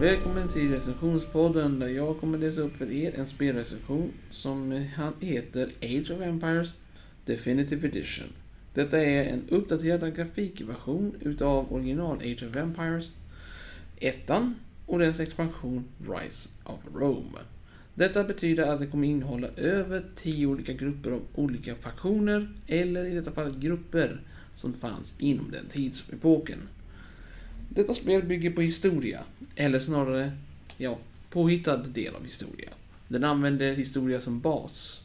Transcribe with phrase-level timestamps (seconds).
[0.00, 5.70] Välkommen till recensionspodden där jag kommer läsa upp för er en spelrecension som han heter
[5.82, 6.74] Age of Empires
[7.24, 8.26] Definitive Edition.
[8.74, 13.10] Detta är en uppdaterad grafikversion utav original Age of Empires
[13.96, 14.30] 1
[14.86, 17.38] och dess expansion Rise of Rome.
[17.94, 23.14] Detta betyder att det kommer innehålla över 10 olika grupper av olika faktioner, eller i
[23.14, 24.20] detta fallet grupper,
[24.54, 26.58] som fanns inom den tidsepoken.
[27.74, 29.20] Detta spel bygger på historia,
[29.56, 30.32] eller snarare,
[30.76, 30.98] ja,
[31.30, 32.70] påhittad del av historia.
[33.08, 35.04] Den använder historia som bas.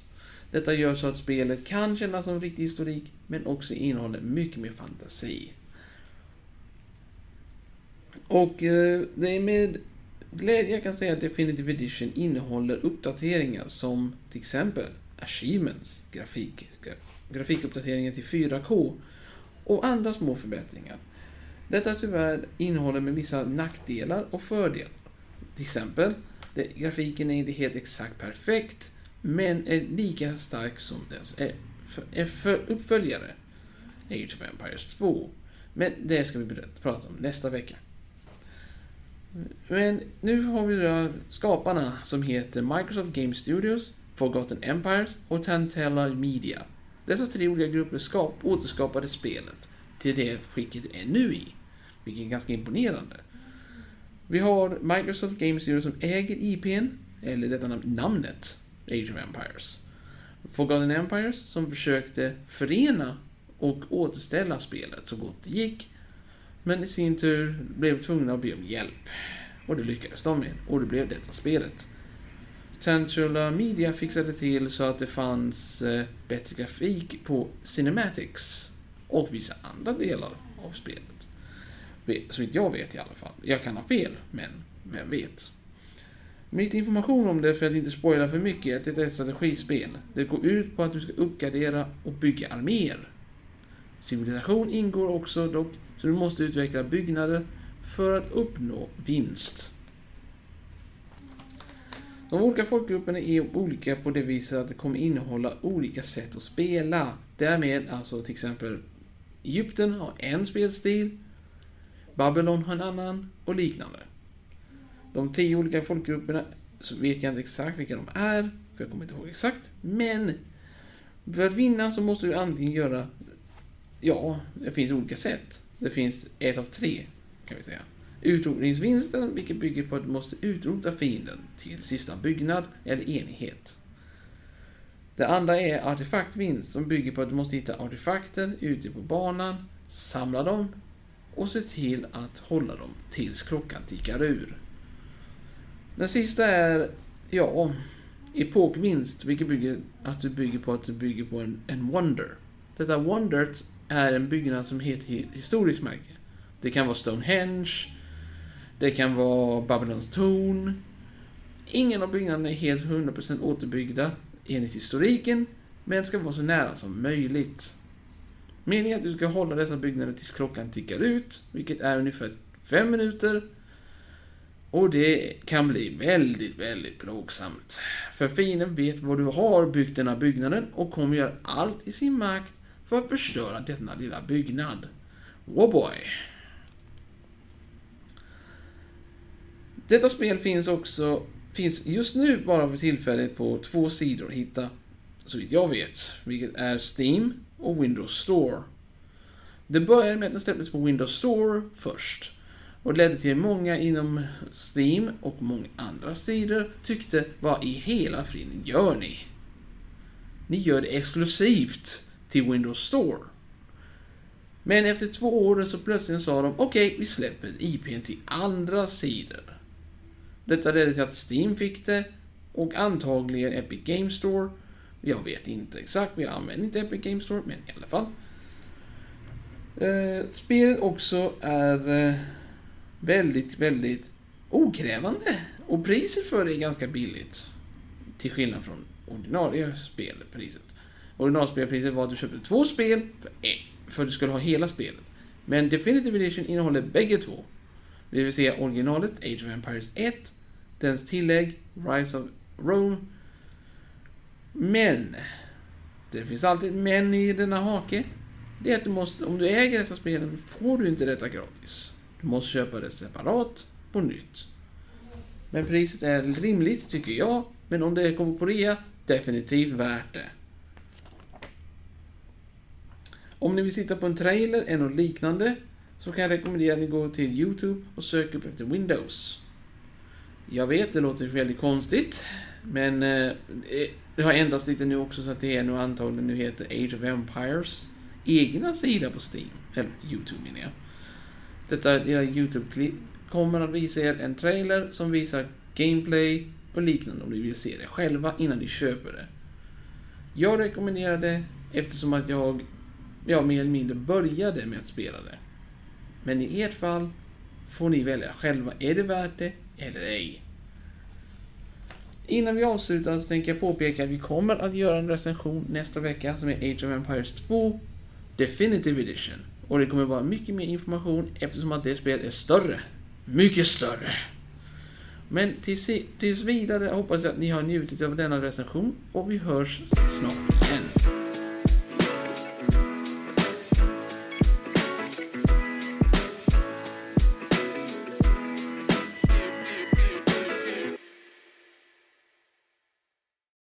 [0.51, 4.71] Detta gör så att spelet kan kännas som riktig historik, men också innehåller mycket mer
[4.71, 5.51] fantasi.
[8.27, 9.77] Och eh, det är med
[10.31, 14.85] glädje jag kan säga att Definitive Edition innehåller uppdateringar som till exempel
[15.19, 16.69] Achievements, grafik,
[17.29, 18.93] grafikuppdateringen till 4K
[19.63, 20.97] och andra små förbättringar.
[21.67, 24.91] Detta tyvärr innehåller med vissa nackdelar och fördelar.
[25.55, 26.13] Till exempel,
[26.53, 28.91] det, grafiken är inte helt exakt perfekt,
[29.21, 31.53] men är lika stark som dess är
[32.11, 33.33] är för uppföljare,
[34.09, 35.29] Age of Empires 2.
[35.73, 37.75] Men det ska vi prata om nästa vecka.
[39.67, 46.07] Men nu har vi då skaparna som heter Microsoft Game Studios, Forgotten Empires och Tantella
[46.07, 46.61] Media.
[47.05, 49.69] Dessa tre olika grupper skap, återskapade spelet
[49.99, 51.54] till det skicket det är nu i,
[52.05, 53.15] vilket är ganska imponerande.
[54.27, 56.87] Vi har Microsoft Game Studio som äger IPn,
[57.21, 58.59] eller detta namnet,
[58.91, 59.79] Age of Empires.
[60.51, 63.17] Forgotten Empires som försökte förena
[63.57, 65.89] och återställa spelet så gott det gick
[66.67, 69.09] men i sin tur blev tvungna att be om hjälp.
[69.67, 70.53] Och det lyckades de med.
[70.67, 71.87] Och det blev detta spelet.
[72.81, 78.71] Tantula Media fixade till så att det fanns eh, bättre grafik på Cinematics
[79.07, 80.31] och vissa andra delar
[80.65, 81.14] av spelet.
[82.29, 83.31] Så vitt jag vet i alla fall.
[83.41, 84.49] Jag kan ha fel, men
[84.83, 85.51] vem vet?
[86.49, 89.13] Mitt information om det, för att inte spoila för mycket, är att det är ett
[89.13, 89.89] strategispel.
[90.13, 93.09] Det går ut på att du ska uppgradera och bygga arméer.
[93.99, 97.45] Civilisation ingår också dock, så du måste utveckla byggnader
[97.95, 99.71] för att uppnå vinst.
[102.29, 106.41] De olika folkgrupperna är olika på det viset att det kommer innehålla olika sätt att
[106.41, 107.13] spela.
[107.37, 108.77] Därmed alltså till exempel
[109.43, 111.17] Egypten har en spelstil,
[112.15, 113.99] Babylon har en annan och liknande.
[115.13, 116.45] De tio olika folkgrupperna
[116.79, 118.41] så vet jag inte exakt vilka de är,
[118.75, 119.71] för jag kommer inte ihåg exakt.
[119.81, 120.33] Men
[121.33, 123.07] för att vinna så måste du antingen göra
[124.01, 125.63] Ja, det finns olika sätt.
[125.79, 127.05] Det finns ett av tre,
[127.45, 127.81] kan vi säga.
[128.21, 133.77] Utrotningsvinsten, vilket bygger på att du måste utrota fienden till sista byggnad eller enhet.
[135.15, 139.55] Det andra är artefaktvinst, som bygger på att du måste hitta artefakter ute på banan,
[139.87, 140.67] samla dem
[141.35, 144.57] och se till att hålla dem tills klockan tickar ur.
[145.95, 146.91] Den sista är,
[147.29, 147.71] ja,
[148.33, 152.35] epokvinst, vilket bygger att du bygger på att du bygger på en, en wonder.
[152.77, 156.11] Detta wondert är en byggnad som heter historiskt märke.
[156.61, 157.71] Det kan vara Stonehenge,
[158.79, 160.83] det kan vara Babylons torn.
[161.67, 164.11] Ingen av byggnaderna är helt 100% återbyggda
[164.47, 165.45] enligt historiken,
[165.83, 167.73] men ska vara så nära som möjligt.
[168.67, 172.31] Meningen är att du ska hålla dessa byggnader tills klockan tickar ut, vilket är ungefär
[172.61, 173.41] 5 minuter.
[174.71, 177.79] Och det kan bli väldigt, väldigt plågsamt.
[178.13, 182.17] För fienden vet vad du har byggt denna byggnaden och kommer göra allt i sin
[182.17, 182.53] makt
[182.85, 184.87] för att förstöra denna lilla byggnad.
[185.45, 185.95] Oh boy.
[189.87, 191.23] Detta spel finns också,
[191.53, 194.69] finns just nu bara för tillfället på två sidor att hitta,
[195.25, 198.63] så vitt jag vet, vilket är Steam och Windows Store.
[199.67, 202.31] Det började med att den släpptes på Windows Store först
[202.83, 204.21] och ledde till många inom
[204.75, 209.17] Steam och många andra sidor tyckte vad i hela friden gör ni?
[210.47, 213.19] Ni gör det exklusivt till Windows Store.
[214.63, 218.87] Men efter två år så plötsligt sa de okej, okay, vi släpper IPn till andra
[218.87, 219.59] sidor.
[220.45, 222.05] Detta ledde till att Steam fick det
[222.53, 224.49] och antagligen Epic Game Store.
[225.07, 228.05] Jag vet inte exakt, vi använder inte Epic Game Store, men i alla fall.
[229.77, 232.15] Eh, spelet också är eh,
[232.99, 234.11] väldigt, väldigt
[234.49, 237.47] okrävande och priset för det är ganska billigt.
[238.17, 240.75] Till skillnad från ordinarie spelpriset.
[241.17, 243.31] Originalspelpriset var att du köpte två spel för,
[243.87, 245.11] för att du skulle ha hela spelet.
[245.45, 247.43] Men Definitive Edition innehåller bägge två.
[248.09, 250.33] Det vill säga originalet, Age of Empires 1,
[250.79, 252.25] dens tillägg, Rise of
[252.57, 252.97] Rome.
[254.57, 255.15] Men,
[256.11, 258.03] det finns alltid men i denna hake.
[258.63, 261.93] Det är att du måste, om du äger dessa spelen får du inte detta gratis.
[262.21, 264.47] Du måste köpa det separat på nytt.
[265.49, 267.43] Men priset är rimligt, tycker jag.
[267.67, 270.29] Men om det kommer på rea, definitivt värt det.
[273.39, 275.55] Om ni vill sitta på en trailer eller något liknande
[275.99, 279.44] så kan jag rekommendera att ni går till Youtube och söker upp efter Windows.
[280.49, 282.25] Jag vet, det låter väldigt konstigt,
[282.63, 283.31] men eh,
[284.15, 286.93] det har ändrats lite nu också så att det är nu antagligen nu heter Age
[286.93, 287.87] of Empires
[288.25, 290.69] egna sida på Steam, eller Youtube menar jag.
[291.69, 292.93] Detta lilla Youtube-klipp
[293.29, 297.77] kommer att visa er en trailer som visar gameplay och liknande om ni vill se
[297.81, 299.25] det själva innan ni köper det.
[300.33, 301.43] Jag rekommenderar det
[301.73, 302.61] eftersom att jag,
[303.27, 305.37] ja, mer eller mindre började med att spela det.
[306.23, 307.09] Men i ert fall
[307.67, 310.41] får ni välja själva, är det värt det eller ej?
[312.27, 315.99] Innan vi avslutar så tänker jag påpeka att vi kommer att göra en recension nästa
[315.99, 317.79] vecka som är Age of Empires 2
[318.35, 319.39] Definitive Edition.
[319.67, 322.79] Och det kommer vara mycket mer information eftersom att det spelet är större.
[323.25, 324.15] Mycket större.
[325.29, 329.37] Men tills, tills vidare hoppas jag att ni har njutit av denna recension och vi
[329.37, 329.81] hörs
[330.19, 330.83] snart igen.